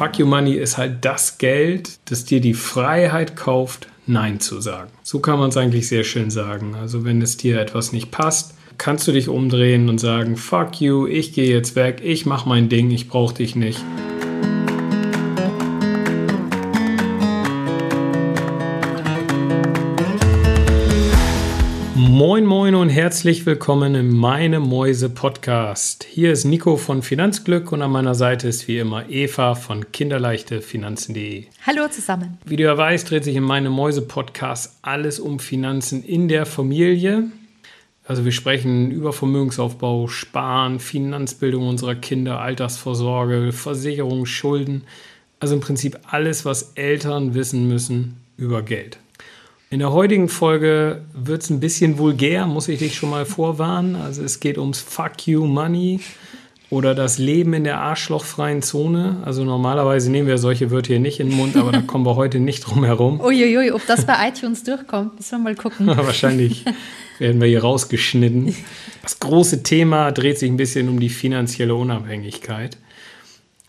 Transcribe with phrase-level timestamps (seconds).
[0.00, 4.90] Fuck You Money ist halt das Geld, das dir die Freiheit kauft, Nein zu sagen.
[5.02, 6.74] So kann man es eigentlich sehr schön sagen.
[6.74, 11.06] Also wenn es dir etwas nicht passt, kannst du dich umdrehen und sagen, Fuck you,
[11.06, 13.84] ich gehe jetzt weg, ich mache mein Ding, ich brauche dich nicht.
[22.20, 26.04] Moin Moin und herzlich willkommen im Meine Mäuse Podcast.
[26.04, 31.46] Hier ist Nico von Finanzglück und an meiner Seite ist wie immer Eva von kinderleichtefinanzen.de.
[31.66, 32.36] Hallo zusammen.
[32.44, 36.44] Wie du ja weißt, dreht sich in Meine Mäuse Podcast alles um Finanzen in der
[36.44, 37.30] Familie.
[38.04, 44.82] Also wir sprechen über Vermögensaufbau, Sparen, Finanzbildung unserer Kinder, Altersvorsorge, Versicherung, Schulden.
[45.38, 48.98] Also im Prinzip alles, was Eltern wissen müssen über Geld.
[49.72, 53.94] In der heutigen Folge wird es ein bisschen vulgär, muss ich dich schon mal vorwarnen.
[53.94, 56.00] Also es geht ums Fuck You Money
[56.70, 59.18] oder das Leben in der arschlochfreien Zone.
[59.24, 62.16] Also normalerweise nehmen wir solche Wörter hier nicht in den Mund, aber da kommen wir
[62.16, 63.20] heute nicht drum herum.
[63.24, 65.86] Uiuiui, ob das bei iTunes durchkommt, müssen wir mal gucken.
[65.86, 66.64] Wahrscheinlich
[67.20, 68.52] werden wir hier rausgeschnitten.
[69.02, 72.76] Das große Thema dreht sich ein bisschen um die finanzielle Unabhängigkeit.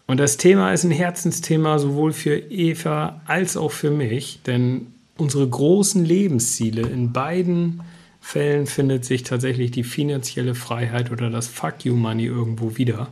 [0.08, 4.88] Und das Thema ist ein Herzensthema sowohl für Eva als auch für mich, denn
[5.22, 6.82] unsere großen Lebensziele.
[6.82, 7.82] In beiden
[8.20, 13.10] Fällen findet sich tatsächlich die finanzielle Freiheit oder das Fuck You Money irgendwo wieder.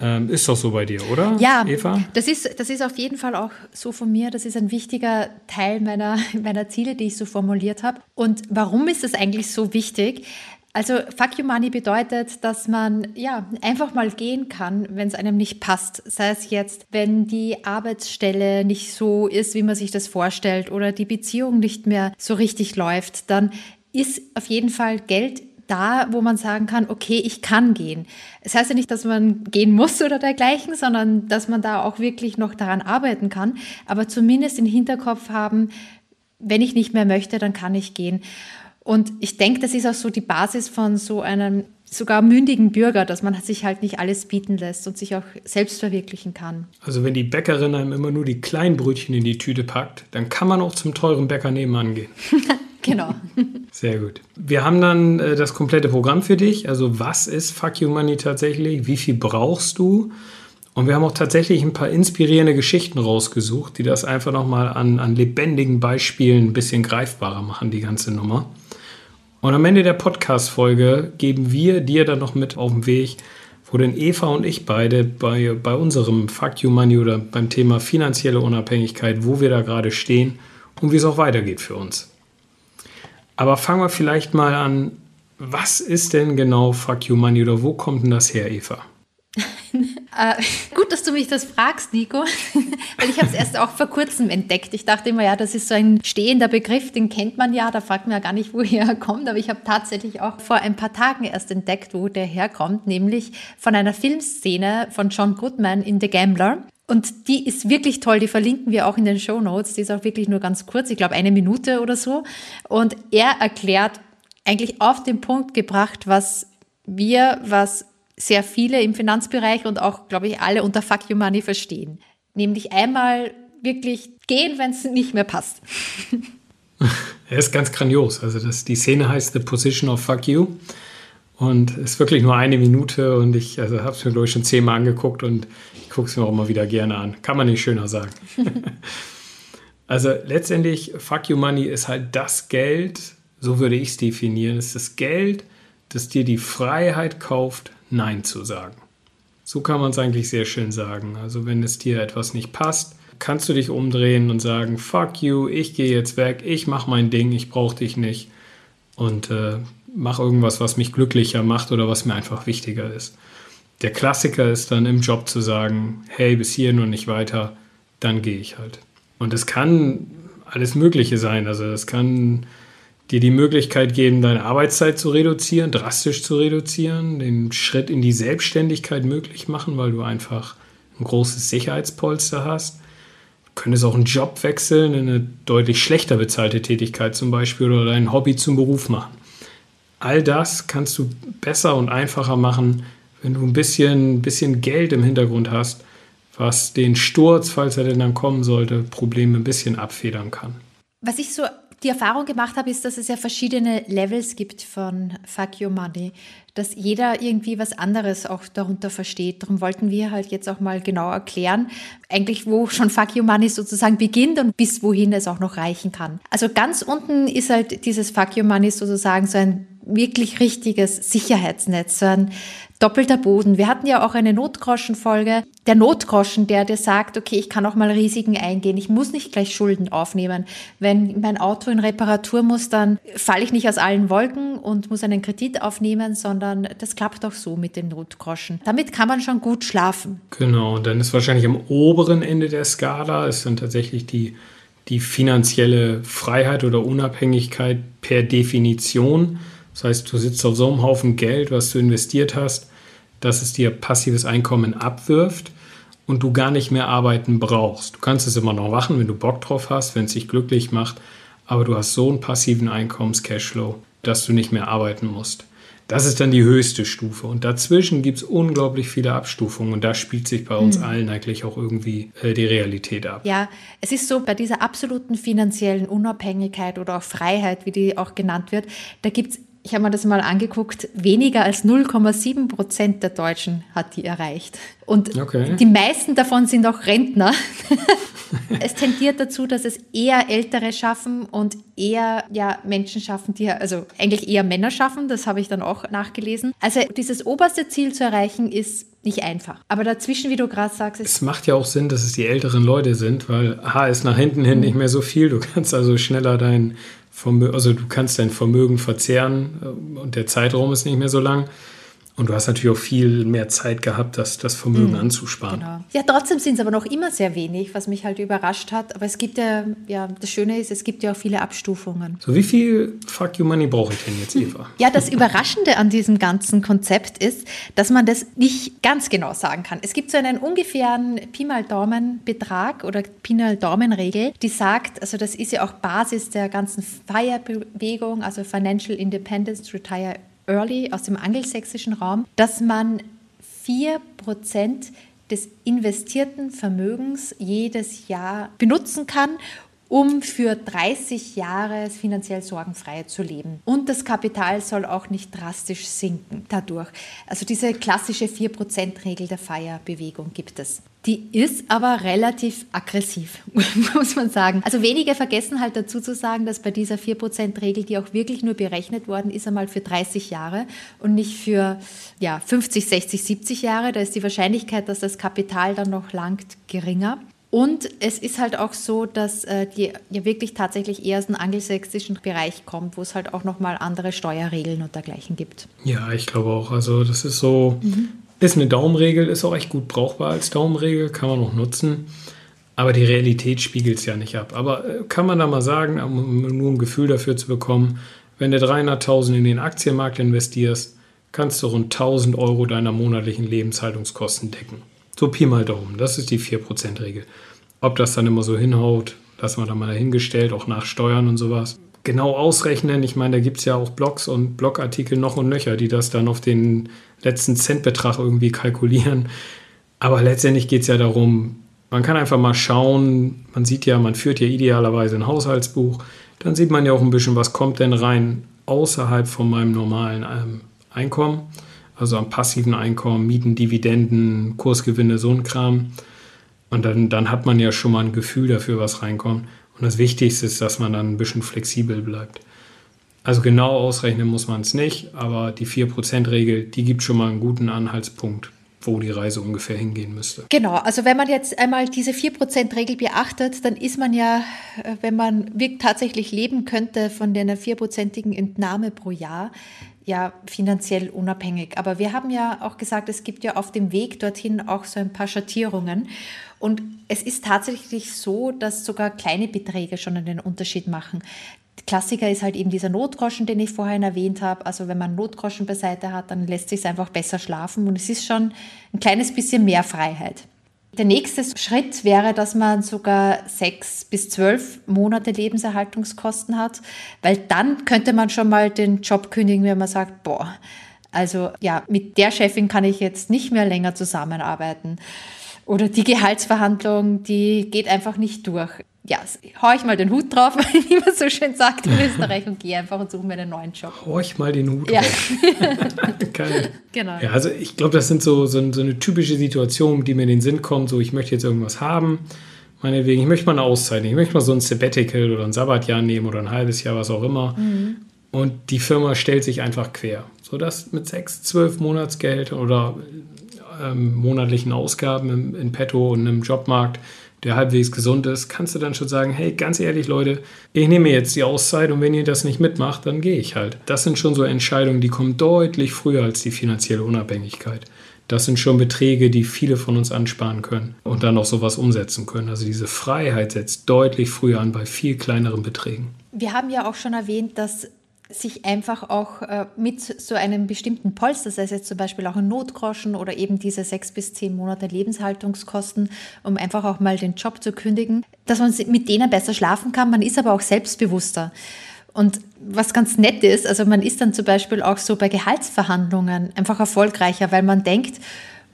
[0.00, 1.36] Ähm, ist doch so bei dir, oder?
[1.38, 2.02] Ja, Eva?
[2.12, 4.30] Das, ist, das ist auf jeden Fall auch so von mir.
[4.30, 8.00] Das ist ein wichtiger Teil meiner, meiner Ziele, die ich so formuliert habe.
[8.16, 10.26] Und warum ist das eigentlich so wichtig?
[10.74, 15.36] Also Fuck You Money bedeutet, dass man ja einfach mal gehen kann, wenn es einem
[15.36, 16.02] nicht passt.
[16.10, 20.92] Sei es jetzt, wenn die Arbeitsstelle nicht so ist, wie man sich das vorstellt oder
[20.92, 23.50] die Beziehung nicht mehr so richtig läuft, dann
[23.92, 28.06] ist auf jeden Fall Geld da, wo man sagen kann, okay, ich kann gehen.
[28.40, 31.82] Es das heißt ja nicht, dass man gehen muss oder dergleichen, sondern dass man da
[31.82, 35.68] auch wirklich noch daran arbeiten kann, aber zumindest den Hinterkopf haben,
[36.38, 38.22] wenn ich nicht mehr möchte, dann kann ich gehen.
[38.84, 43.04] Und ich denke, das ist auch so die Basis von so einem sogar mündigen Bürger,
[43.04, 46.66] dass man sich halt nicht alles bieten lässt und sich auch selbst verwirklichen kann.
[46.80, 50.28] Also wenn die Bäckerin einem immer nur die kleinen Brötchen in die Tüte packt, dann
[50.28, 52.08] kann man auch zum teuren Bäcker nebenan gehen.
[52.82, 53.14] genau.
[53.70, 54.20] Sehr gut.
[54.36, 56.68] Wir haben dann äh, das komplette Programm für dich.
[56.68, 58.86] Also was ist Fuck You Money tatsächlich?
[58.86, 60.12] Wie viel brauchst du?
[60.74, 64.98] Und wir haben auch tatsächlich ein paar inspirierende Geschichten rausgesucht, die das einfach nochmal an,
[64.98, 68.46] an lebendigen Beispielen ein bisschen greifbarer machen, die ganze Nummer.
[69.42, 73.16] Und am Ende der Podcast-Folge geben wir dir dann noch mit auf den Weg,
[73.68, 77.80] wo denn Eva und ich beide bei, bei unserem Fuck You Money oder beim Thema
[77.80, 80.38] finanzielle Unabhängigkeit, wo wir da gerade stehen
[80.80, 82.08] und wie es auch weitergeht für uns.
[83.34, 84.92] Aber fangen wir vielleicht mal an,
[85.40, 88.78] was ist denn genau Fuck You Money oder wo kommt denn das her, Eva?
[90.92, 92.18] dass du mich das fragst, Nico,
[92.98, 94.74] weil ich habe es erst auch vor kurzem entdeckt.
[94.74, 97.80] Ich dachte immer, ja, das ist so ein stehender Begriff, den kennt man ja, da
[97.80, 100.76] fragt man ja gar nicht, woher er kommt, aber ich habe tatsächlich auch vor ein
[100.76, 105.98] paar Tagen erst entdeckt, wo der herkommt, nämlich von einer Filmszene von John Goodman in
[105.98, 106.64] The Gambler.
[106.86, 109.74] Und die ist wirklich toll, die verlinken wir auch in den Show Notes.
[109.74, 112.24] Die ist auch wirklich nur ganz kurz, ich glaube eine Minute oder so.
[112.68, 114.00] Und er erklärt
[114.44, 116.48] eigentlich auf den Punkt gebracht, was
[116.84, 117.86] wir, was
[118.16, 121.98] sehr viele im Finanzbereich und auch, glaube ich, alle unter Fuck You Money verstehen.
[122.34, 125.60] Nämlich einmal wirklich gehen, wenn es nicht mehr passt.
[127.30, 128.22] er ist ganz grandios.
[128.22, 130.48] Also das, die Szene heißt The Position of Fuck You
[131.36, 134.44] und ist wirklich nur eine Minute und ich also habe es mir, glaube ich, schon
[134.44, 137.20] zehnmal angeguckt und ich gucke es mir auch immer wieder gerne an.
[137.22, 138.10] Kann man nicht schöner sagen.
[139.86, 143.00] also letztendlich, Fuck You Money ist halt das Geld,
[143.40, 145.44] so würde ich es definieren, ist das Geld,
[145.88, 148.76] das dir die Freiheit kauft, Nein zu sagen.
[149.44, 151.16] So kann man es eigentlich sehr schön sagen.
[151.16, 155.48] Also wenn es dir etwas nicht passt, kannst du dich umdrehen und sagen, fuck you,
[155.48, 158.28] ich gehe jetzt weg, ich mache mein Ding, ich brauche dich nicht
[158.96, 159.58] und äh,
[159.94, 163.16] mach irgendwas, was mich glücklicher macht oder was mir einfach wichtiger ist.
[163.82, 167.56] Der Klassiker ist dann im Job zu sagen, hey, bis hierhin und nicht weiter,
[168.00, 168.78] dann gehe ich halt.
[169.18, 170.06] Und es kann
[170.44, 171.46] alles Mögliche sein.
[171.46, 172.46] Also es kann
[173.10, 178.12] dir die Möglichkeit geben, deine Arbeitszeit zu reduzieren, drastisch zu reduzieren, den Schritt in die
[178.12, 180.56] Selbstständigkeit möglich machen, weil du einfach
[180.98, 182.80] ein großes Sicherheitspolster hast.
[183.44, 187.86] Du könntest auch einen Job wechseln, in eine deutlich schlechter bezahlte Tätigkeit zum Beispiel oder
[187.86, 189.12] dein Hobby zum Beruf machen.
[190.00, 191.10] All das kannst du
[191.40, 192.84] besser und einfacher machen,
[193.22, 195.84] wenn du ein bisschen, bisschen Geld im Hintergrund hast,
[196.36, 200.54] was den Sturz, falls er denn dann kommen sollte, Probleme ein bisschen abfedern kann.
[201.02, 201.42] Was ich so
[201.82, 206.12] die Erfahrung gemacht habe, ist, dass es ja verschiedene Levels gibt von Fuck Your Money,
[206.54, 209.42] dass jeder irgendwie was anderes auch darunter versteht.
[209.42, 211.68] Darum wollten wir halt jetzt auch mal genau erklären,
[212.08, 215.92] eigentlich wo schon Fuck Your Money sozusagen beginnt und bis wohin es auch noch reichen
[215.92, 216.20] kann.
[216.30, 221.98] Also ganz unten ist halt dieses Fuck Your Money sozusagen so ein wirklich richtiges Sicherheitsnetz,
[221.98, 222.30] so ein
[222.82, 223.58] doppelter Boden.
[223.58, 225.44] Wir hatten ja auch eine Notgroschenfolge.
[225.66, 228.76] Der Notgroschen, der dir sagt, okay, ich kann auch mal Risiken eingehen.
[228.76, 230.46] Ich muss nicht gleich Schulden aufnehmen.
[230.80, 235.04] Wenn mein Auto in Reparatur muss, dann falle ich nicht aus allen Wolken und muss
[235.04, 238.60] einen Kredit aufnehmen, sondern das klappt auch so mit dem Notgroschen.
[238.64, 240.20] Damit kann man schon gut schlafen.
[240.36, 244.34] Genau, und dann ist wahrscheinlich am oberen Ende der Skala ist dann tatsächlich die,
[244.88, 249.38] die finanzielle Freiheit oder Unabhängigkeit per Definition.
[249.72, 252.71] Das heißt, du sitzt auf so einem Haufen Geld, was du investiert hast
[253.22, 255.52] dass es dir passives Einkommen abwirft
[256.06, 257.96] und du gar nicht mehr arbeiten brauchst.
[257.96, 260.72] Du kannst es immer noch machen, wenn du Bock drauf hast, wenn es dich glücklich
[260.72, 261.00] macht,
[261.46, 265.44] aber du hast so einen passiven Einkommens-Cashflow, dass du nicht mehr arbeiten musst.
[265.88, 267.26] Das ist dann die höchste Stufe.
[267.26, 269.72] Und dazwischen gibt es unglaublich viele Abstufungen.
[269.74, 270.84] Und da spielt sich bei uns mhm.
[270.84, 273.22] allen eigentlich auch irgendwie äh, die Realität ab.
[273.24, 273.48] Ja,
[273.80, 278.52] es ist so, bei dieser absoluten finanziellen Unabhängigkeit oder auch Freiheit, wie die auch genannt
[278.52, 278.66] wird,
[279.02, 283.62] da gibt es ich habe mir das mal angeguckt, weniger als 0,7 Prozent der Deutschen
[283.74, 284.58] hat die erreicht.
[284.86, 285.54] Und okay.
[285.56, 287.32] die meisten davon sind auch Rentner.
[288.60, 293.86] es tendiert dazu, dass es eher Ältere schaffen und eher ja, Menschen schaffen, die also
[293.98, 295.06] eigentlich eher Männer schaffen.
[295.06, 296.52] Das habe ich dann auch nachgelesen.
[296.60, 299.60] Also dieses oberste Ziel zu erreichen ist nicht einfach.
[299.68, 302.64] Aber dazwischen, wie du gerade sagst, es macht ja auch Sinn, dass es die älteren
[302.64, 305.28] Leute sind, weil H ist nach hinten hin nicht mehr so viel.
[305.28, 306.76] Du kannst also schneller dein
[307.22, 311.20] Vermögen, also du kannst dein Vermögen verzehren äh, und der Zeitraum ist nicht mehr so
[311.20, 311.48] lang.
[312.14, 315.60] Und du hast natürlich auch viel mehr Zeit gehabt, das, das Vermögen mhm, anzusparen.
[315.60, 315.80] Genau.
[315.92, 318.94] Ja, trotzdem sind es aber noch immer sehr wenig, was mich halt überrascht hat.
[318.94, 322.18] Aber es gibt ja, ja, das Schöne ist, es gibt ja auch viele Abstufungen.
[322.20, 324.66] So, wie viel Fuck You Money brauche ich denn jetzt, Eva?
[324.78, 329.62] Ja, das Überraschende an diesem ganzen Konzept ist, dass man das nicht ganz genau sagen
[329.62, 329.78] kann.
[329.80, 335.16] Es gibt so einen ungefähren Pi mal Daumen-Betrag oder Pi mal Daumen-Regel, die sagt, also
[335.16, 341.16] das ist ja auch Basis der ganzen FIRE-Bewegung, also Financial Independence Retire Early aus dem
[341.16, 343.00] angelsächsischen Raum, dass man
[343.66, 344.90] 4%
[345.30, 349.30] des investierten Vermögens jedes Jahr benutzen kann,
[349.92, 353.60] um für 30 Jahre finanziell sorgenfrei zu leben.
[353.66, 356.88] Und das Kapital soll auch nicht drastisch sinken dadurch.
[357.26, 360.80] Also diese klassische 4%-Regel der Feierbewegung gibt es.
[361.04, 363.40] Die ist aber relativ aggressiv,
[363.94, 364.62] muss man sagen.
[364.64, 368.54] Also wenige vergessen halt dazu zu sagen, dass bei dieser 4%-Regel, die auch wirklich nur
[368.54, 370.64] berechnet worden ist, einmal für 30 Jahre
[371.00, 371.78] und nicht für
[372.18, 376.56] ja, 50, 60, 70 Jahre, da ist die Wahrscheinlichkeit, dass das Kapital dann noch langt,
[376.66, 377.18] geringer.
[377.52, 381.36] Und es ist halt auch so, dass äh, die ja wirklich tatsächlich eher aus dem
[381.36, 385.68] angelsächsischen Bereich kommt, wo es halt auch nochmal andere Steuerregeln und dergleichen gibt.
[385.84, 386.70] Ja, ich glaube auch.
[386.70, 388.08] Also das ist so, mhm.
[388.40, 392.06] ist eine Daumenregel, ist auch echt gut brauchbar als Daumenregel, kann man auch nutzen.
[392.74, 394.54] Aber die Realität spiegelt es ja nicht ab.
[394.56, 397.98] Aber äh, kann man da mal sagen, um nur ein Gefühl dafür zu bekommen,
[398.38, 400.96] wenn du 300.000 in den Aktienmarkt investierst,
[401.32, 404.78] kannst du rund 1000 Euro deiner monatlichen Lebenshaltungskosten decken.
[405.22, 407.22] So Pi mal Daumen, das ist die 4%-Regel.
[407.80, 411.36] Ob das dann immer so hinhaut, lassen wir da mal dahingestellt, auch nach Steuern und
[411.36, 411.78] sowas.
[412.02, 415.76] Genau ausrechnen, ich meine, da gibt es ja auch Blogs und Blogartikel noch und nöcher,
[415.76, 416.88] die das dann auf den
[417.22, 419.28] letzten Centbetrag irgendwie kalkulieren.
[420.00, 424.16] Aber letztendlich geht es ja darum, man kann einfach mal schauen, man sieht ja, man
[424.16, 426.02] führt ja idealerweise ein Haushaltsbuch,
[426.40, 430.24] dann sieht man ja auch ein bisschen, was kommt denn rein außerhalb von meinem normalen
[430.24, 431.42] ähm, Einkommen
[432.02, 435.92] also am passiven Einkommen, Mieten, Dividenden, Kursgewinne, so ein Kram.
[436.68, 439.44] Und dann, dann hat man ja schon mal ein Gefühl dafür, was reinkommt.
[439.76, 442.40] Und das Wichtigste ist, dass man dann ein bisschen flexibel bleibt.
[443.22, 447.38] Also genau ausrechnen muss man es nicht, aber die 4%-Regel, die gibt schon mal einen
[447.38, 448.50] guten Anhaltspunkt,
[448.86, 450.44] wo die Reise ungefähr hingehen müsste.
[450.48, 454.44] Genau, also wenn man jetzt einmal diese 4%-Regel beachtet, dann ist man ja,
[454.82, 459.52] äh, wenn man tatsächlich leben könnte von der 4%igen Entnahme pro Jahr,
[460.04, 461.78] ja finanziell unabhängig.
[461.78, 465.00] Aber wir haben ja auch gesagt, es gibt ja auf dem Weg dorthin auch so
[465.00, 466.08] ein paar Schattierungen.
[466.58, 471.22] Und es ist tatsächlich so, dass sogar kleine Beträge schon einen Unterschied machen.
[471.86, 474.66] Klassiker ist halt eben dieser Notgroschen, den ich vorhin erwähnt habe.
[474.66, 478.24] Also wenn man Notgroschen beiseite hat, dann lässt sich einfach besser schlafen und es ist
[478.24, 478.52] schon
[478.92, 480.44] ein kleines bisschen mehr Freiheit.
[480.98, 486.82] Der nächste Schritt wäre, dass man sogar sechs bis zwölf Monate Lebenserhaltungskosten hat,
[487.22, 490.54] weil dann könnte man schon mal den Job kündigen, wenn man sagt, boah,
[491.10, 494.98] also ja, mit der Chefin kann ich jetzt nicht mehr länger zusammenarbeiten.
[495.64, 498.70] Oder die Gehaltsverhandlung, die geht einfach nicht durch.
[499.04, 499.18] Ja,
[499.60, 500.56] hau ich mal den Hut drauf,
[500.88, 503.72] wie man so schön sagt in Österreich, und gehe einfach und suche mir einen neuen
[503.72, 503.92] Job.
[504.06, 505.00] Hau ich mal den Hut ja.
[505.00, 505.32] drauf.
[506.32, 506.70] Geil.
[506.92, 507.18] Genau.
[507.22, 510.28] Ja, also ich glaube, das sind so, so, so eine typische Situation, die mir in
[510.28, 512.18] den Sinn kommt, so ich möchte jetzt irgendwas haben
[512.82, 515.52] meinetwegen, ich möchte mal eine Auszeit nehmen, ich möchte mal so ein Sabbatical oder ein
[515.52, 517.54] Sabbatjahr nehmen oder ein halbes Jahr, was auch immer.
[517.56, 517.96] Mhm.
[518.30, 520.24] Und die Firma stellt sich einfach quer.
[520.42, 522.96] Sodass mit sechs, zwölf Monatsgeld oder
[523.82, 526.98] ähm, monatlichen Ausgaben im, in petto und einem Jobmarkt,
[527.42, 531.10] der halbwegs gesund ist, kannst du dann schon sagen, hey, ganz ehrlich, Leute, ich nehme
[531.10, 533.78] jetzt die Auszeit und wenn ihr das nicht mitmacht, dann gehe ich halt.
[533.86, 537.84] Das sind schon so Entscheidungen, die kommen deutlich früher als die finanzielle Unabhängigkeit.
[538.28, 542.26] Das sind schon Beträge, die viele von uns ansparen können und dann auch sowas umsetzen
[542.26, 542.48] können.
[542.48, 546.14] Also diese Freiheit setzt deutlich früher an bei viel kleineren Beträgen.
[546.30, 547.88] Wir haben ja auch schon erwähnt, dass
[548.32, 552.36] sich einfach auch äh, mit so einem bestimmten Polster, das heißt jetzt zum Beispiel auch
[552.36, 556.10] ein Notgroschen oder eben diese sechs bis zehn Monate Lebenshaltungskosten,
[556.42, 560.10] um einfach auch mal den Job zu kündigen, dass man mit denen besser schlafen kann.
[560.10, 561.52] Man ist aber auch selbstbewusster.
[562.12, 566.50] Und was ganz nett ist, also man ist dann zum Beispiel auch so bei Gehaltsverhandlungen
[566.56, 568.20] einfach erfolgreicher, weil man denkt,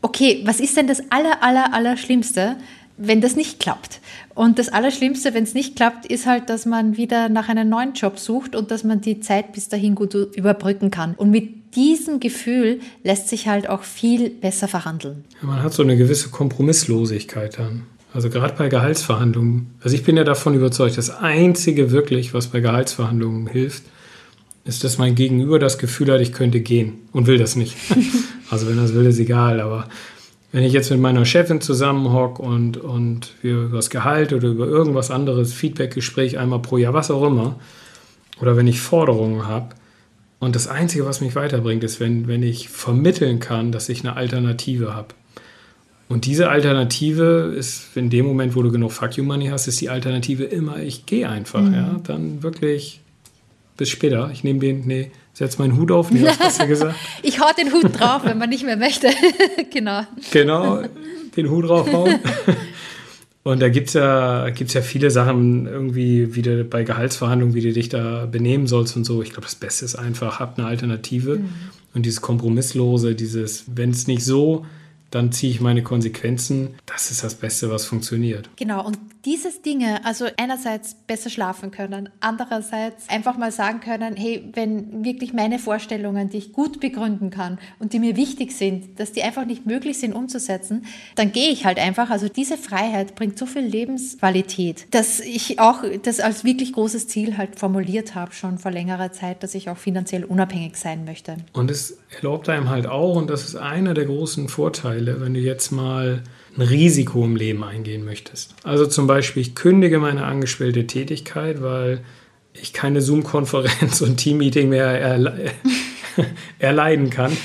[0.03, 2.57] okay, was ist denn das aller, aller, aller Schlimmste,
[2.97, 4.01] wenn das nicht klappt?
[4.39, 7.95] Und das Allerschlimmste, wenn es nicht klappt, ist halt, dass man wieder nach einem neuen
[7.95, 11.17] Job sucht und dass man die Zeit bis dahin gut überbrücken kann.
[11.17, 15.25] Und mit diesem Gefühl lässt sich halt auch viel besser verhandeln.
[15.43, 17.83] Ja, man hat so eine gewisse Kompromisslosigkeit dann.
[18.15, 19.75] Also gerade bei Gehaltsverhandlungen.
[19.83, 23.83] Also ich bin ja davon überzeugt, das Einzige wirklich, was bei Gehaltsverhandlungen hilft,
[24.65, 27.75] ist, dass mein Gegenüber das Gefühl hat, ich könnte gehen und will das nicht.
[28.51, 29.61] also wenn das will, ist egal.
[29.61, 29.89] Aber
[30.51, 34.67] wenn ich jetzt mit meiner Chefin zusammenhocke und, und wir über das Gehalt oder über
[34.67, 37.57] irgendwas anderes, Feedbackgespräch einmal pro Jahr, was auch immer,
[38.41, 39.75] oder wenn ich Forderungen habe,
[40.41, 44.17] und das Einzige, was mich weiterbringt, ist, wenn, wenn ich vermitteln kann, dass ich eine
[44.17, 45.09] Alternative habe.
[46.09, 49.81] Und diese Alternative ist, in dem Moment, wo du genug Fuck You Money hast, ist
[49.81, 51.61] die Alternative immer, ich gehe einfach.
[51.61, 51.75] Mhm.
[51.75, 52.01] Ja?
[52.05, 53.01] Dann wirklich
[53.77, 54.31] bis später.
[54.33, 56.97] Ich nehme den, nee, setz meinen Hut auf, nee, hast du gesagt?
[57.23, 59.09] ich hau den Hut drauf, wenn man nicht mehr möchte.
[59.71, 60.03] genau.
[60.33, 60.83] Genau,
[61.37, 62.19] den Hut draufhauen.
[63.45, 67.61] Und da gibt es ja, gibt's ja viele Sachen, irgendwie, wie du bei Gehaltsverhandlungen, wie
[67.61, 69.23] du dich da benehmen sollst und so.
[69.23, 71.37] Ich glaube, das Beste ist einfach, habt eine Alternative.
[71.37, 71.49] Mhm.
[71.95, 74.67] Und dieses Kompromisslose, dieses, wenn es nicht so
[75.11, 76.75] dann ziehe ich meine Konsequenzen.
[76.87, 78.51] Das ist das Beste, was funktioniert.
[78.57, 84.49] Genau, und dieses Dinge, also einerseits besser schlafen können, andererseits einfach mal sagen können, hey,
[84.55, 89.13] wenn wirklich meine Vorstellungen, die ich gut begründen kann und die mir wichtig sind, dass
[89.13, 92.09] die einfach nicht möglich sind umzusetzen, dann gehe ich halt einfach.
[92.09, 97.37] Also diese Freiheit bringt so viel Lebensqualität, dass ich auch das als wirklich großes Ziel
[97.37, 101.37] halt formuliert habe, schon vor längerer Zeit, dass ich auch finanziell unabhängig sein möchte.
[101.53, 105.41] Und es erlaubt einem halt auch, und das ist einer der großen Vorteile, wenn du
[105.41, 106.23] jetzt mal
[106.59, 108.55] ein Risiko im Leben eingehen möchtest.
[108.65, 112.01] Also zum Beispiel, ich kündige meine angestellte Tätigkeit, weil
[112.53, 115.51] ich keine Zoom-Konferenz und Team-Meeting mehr erle
[116.59, 117.37] erleiden kann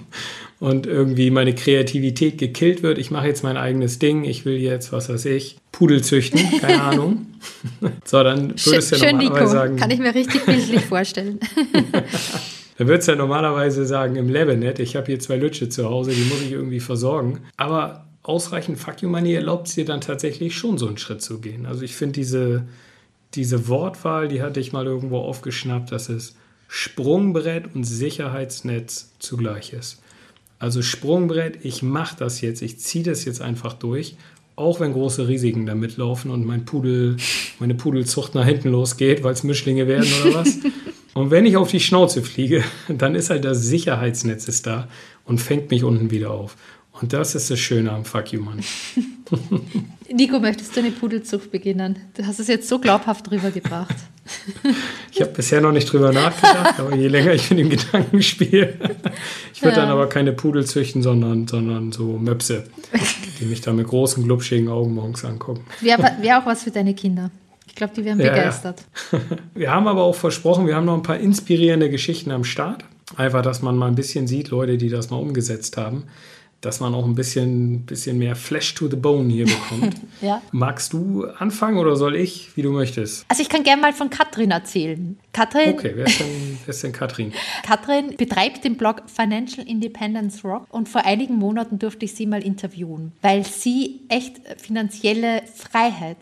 [0.60, 2.96] und irgendwie meine Kreativität gekillt wird.
[2.96, 4.24] Ich mache jetzt mein eigenes Ding.
[4.24, 6.40] Ich will jetzt, was weiß ich, Pudel züchten.
[6.60, 7.26] Keine Ahnung.
[8.04, 9.46] so, dann würdest du ja normalerweise Nico.
[9.46, 9.76] sagen...
[9.76, 11.38] Kann ich mir richtig bildlich vorstellen.
[12.78, 16.12] Da würdest du ja normalerweise sagen, im Lebenet, ich habe hier zwei Lütsche zu Hause,
[16.12, 17.40] die muss ich irgendwie versorgen.
[17.56, 21.40] Aber ausreichend Fuck You Money erlaubt es dir dann tatsächlich schon so einen Schritt zu
[21.40, 21.66] gehen.
[21.66, 22.66] Also ich finde diese,
[23.34, 26.34] diese Wortwahl, die hatte ich mal irgendwo aufgeschnappt, dass es
[26.66, 30.02] Sprungbrett und Sicherheitsnetz zugleich ist.
[30.58, 34.16] Also Sprungbrett, ich mache das jetzt, ich ziehe das jetzt einfach durch,
[34.56, 37.16] auch wenn große Risiken damit laufen und mein Pudel,
[37.58, 40.58] meine Pudelzucht nach hinten losgeht, weil es Mischlinge werden oder was.
[41.14, 44.88] Und wenn ich auf die Schnauze fliege, dann ist halt das Sicherheitsnetz ist da
[45.24, 46.56] und fängt mich unten wieder auf.
[47.00, 48.60] Und das ist das Schöne am Fuck You Mann.
[50.12, 51.98] Nico, möchtest du eine Pudelzucht beginnen?
[52.16, 53.96] Du hast es jetzt so glaubhaft rübergebracht.
[55.10, 58.74] ich habe bisher noch nicht drüber nachgedacht, aber je länger ich mit dem Gedanken spiele,
[59.52, 59.82] ich würde ja.
[59.82, 62.64] dann aber keine Pudel züchten, sondern, sondern so Möpse,
[63.40, 65.64] die mich da mit großen, glubschigen Augen morgens angucken.
[65.80, 67.30] Wäre wär auch was für deine Kinder.
[67.66, 68.84] Ich glaube, die wären ja, begeistert.
[69.10, 69.18] Ja.
[69.54, 72.84] Wir haben aber auch versprochen, wir haben noch ein paar inspirierende Geschichten am Start.
[73.16, 76.04] Einfach, dass man mal ein bisschen sieht, Leute, die das mal umgesetzt haben
[76.64, 79.96] dass man auch ein bisschen, bisschen mehr Flash to the Bone hier bekommt.
[80.20, 80.40] ja.
[80.52, 83.24] Magst du anfangen oder soll ich, wie du möchtest?
[83.28, 85.18] Also ich kann gerne mal von Katrin erzählen.
[85.32, 85.74] Katrin.
[85.74, 87.32] Okay, wer ist denn, wer ist denn Katrin?
[87.64, 92.42] Katrin betreibt den Blog Financial Independence Rock und vor einigen Monaten durfte ich sie mal
[92.42, 96.18] interviewen, weil sie echt finanzielle Freiheit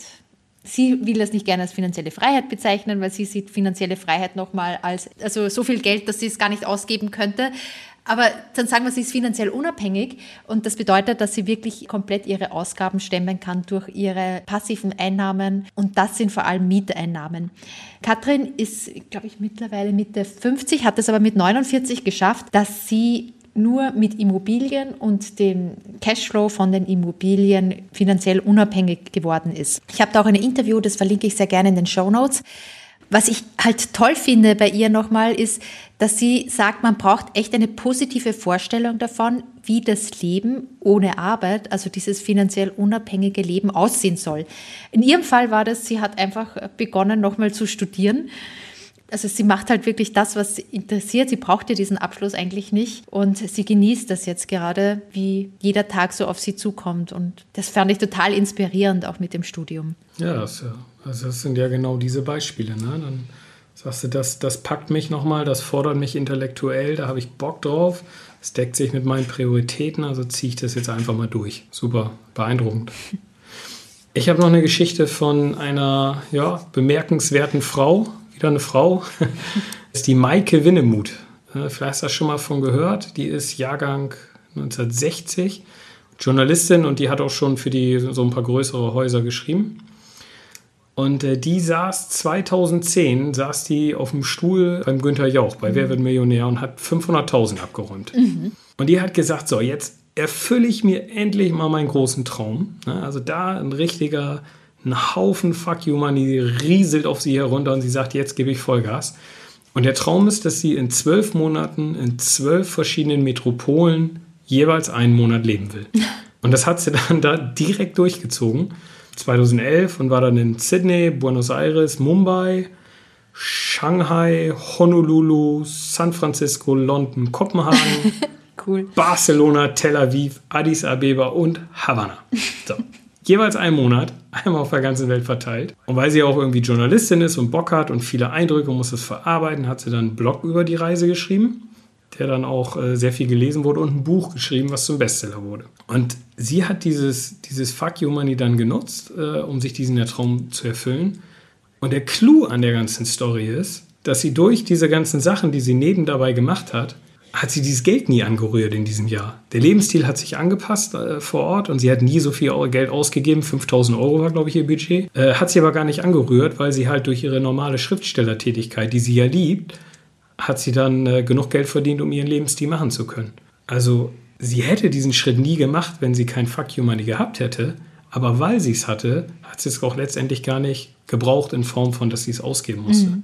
[0.65, 4.79] Sie will das nicht gerne als finanzielle Freiheit bezeichnen, weil sie sieht finanzielle Freiheit nochmal
[4.83, 7.51] als, also so viel Geld, dass sie es gar nicht ausgeben könnte.
[8.05, 10.19] Aber dann sagen wir, sie ist finanziell unabhängig
[10.49, 15.67] und das bedeutet, dass sie wirklich komplett ihre Ausgaben stemmen kann durch ihre passiven Einnahmen
[15.77, 17.51] und das sind vor allem Mieteinnahmen.
[18.03, 23.35] Katrin ist, glaube ich, mittlerweile Mitte 50, hat es aber mit 49 geschafft, dass sie
[23.55, 29.83] nur mit Immobilien und dem Cashflow von den Immobilien finanziell unabhängig geworden ist.
[29.93, 32.43] Ich habe da auch ein Interview, das verlinke ich sehr gerne in den Show Notes.
[33.11, 35.63] Was ich halt toll finde bei ihr nochmal ist,
[36.03, 41.71] dass sie sagt, man braucht echt eine positive Vorstellung davon, wie das Leben ohne Arbeit,
[41.71, 44.45] also dieses finanziell unabhängige Leben aussehen soll.
[44.91, 48.31] In ihrem Fall war das, sie hat einfach begonnen, nochmal zu studieren
[49.13, 51.29] also sie macht halt wirklich das, was sie interessiert.
[51.29, 53.05] Sie braucht ja diesen Abschluss eigentlich nicht.
[53.11, 57.13] Und sie genießt das jetzt gerade, wie jeder Tag so auf sie zukommt.
[57.13, 59.97] Und das fand ich total inspirierend, auch mit dem Studium.
[60.17, 60.65] Ja, das,
[61.05, 62.75] also das sind ja genau diese Beispiele.
[62.75, 63.01] Ne?
[63.03, 63.21] Dann
[63.85, 67.63] sagst du, das, das packt mich nochmal, das fordert mich intellektuell, da habe ich Bock
[67.63, 68.03] drauf.
[68.41, 71.65] Es deckt sich mit meinen Prioritäten, also ziehe ich das jetzt einfach mal durch.
[71.71, 72.93] Super, beeindruckend.
[74.15, 80.07] Ich habe noch eine Geschichte von einer ja, bemerkenswerten Frau, wieder eine Frau, das ist
[80.07, 81.13] die Maike Winnemuth.
[81.51, 83.17] Vielleicht hast du das schon mal von gehört.
[83.17, 84.15] Die ist Jahrgang
[84.55, 85.65] 1960,
[86.21, 89.79] Journalistin und die hat auch schon für die so ein paar größere Häuser geschrieben.
[90.95, 95.75] Und äh, die saß 2010, saß die auf dem Stuhl beim Günther Jauch bei mhm.
[95.75, 98.13] Wer wird Millionär und hat 500.000 abgeräumt.
[98.15, 98.53] Mhm.
[98.77, 102.77] Und die hat gesagt, so jetzt erfülle ich mir endlich mal meinen großen Traum.
[102.85, 104.43] Also da ein richtiger
[104.85, 108.59] ein Haufen Fuck You Money rieselt auf sie herunter und sie sagt, jetzt gebe ich
[108.59, 109.17] Vollgas.
[109.75, 115.15] Und der Traum ist, dass sie in zwölf Monaten in zwölf verschiedenen Metropolen jeweils einen
[115.15, 115.87] Monat leben will.
[116.43, 118.75] Und das hat sie dann da direkt durchgezogen.
[119.17, 122.69] 2011 und war dann in Sydney, Buenos Aires, Mumbai,
[123.33, 128.13] Shanghai, Honolulu, San Francisco, London, Kopenhagen,
[128.67, 128.89] cool.
[128.95, 132.19] Barcelona, Tel Aviv, Addis Abeba und Havanna.
[132.67, 132.75] So
[133.25, 135.75] jeweils einen Monat, einmal auf der ganzen Welt verteilt.
[135.87, 138.93] Und weil sie auch irgendwie Journalistin ist und Bock hat und viele Eindrücke und muss
[138.93, 141.69] es verarbeiten, hat sie dann einen Blog über die Reise geschrieben,
[142.19, 145.43] der dann auch äh, sehr viel gelesen wurde und ein Buch geschrieben, was zum Bestseller
[145.43, 145.65] wurde.
[145.87, 150.51] Und sie hat dieses, dieses Fuck You Money dann genutzt, äh, um sich diesen Traum
[150.51, 151.23] zu erfüllen.
[151.81, 155.61] Und der Clou an der ganzen Story ist, dass sie durch diese ganzen Sachen, die
[155.61, 156.97] sie neben dabei gemacht hat,
[157.33, 159.43] hat sie dieses Geld nie angerührt in diesem Jahr.
[159.53, 162.91] Der Lebensstil hat sich angepasst äh, vor Ort und sie hat nie so viel Geld
[162.91, 163.43] ausgegeben.
[163.43, 165.09] 5000 Euro war, glaube ich, ihr Budget.
[165.17, 169.01] Äh, hat sie aber gar nicht angerührt, weil sie halt durch ihre normale Schriftstellertätigkeit, die
[169.01, 169.79] sie ja liebt,
[170.49, 173.33] hat sie dann äh, genug Geld verdient, um ihren Lebensstil machen zu können.
[173.67, 177.77] Also sie hätte diesen Schritt nie gemacht, wenn sie kein Fuck You Money gehabt hätte.
[178.11, 181.93] Aber weil sie es hatte, hat sie es auch letztendlich gar nicht gebraucht in Form
[181.93, 183.11] von, dass sie es ausgeben musste.
[183.11, 183.23] Mhm.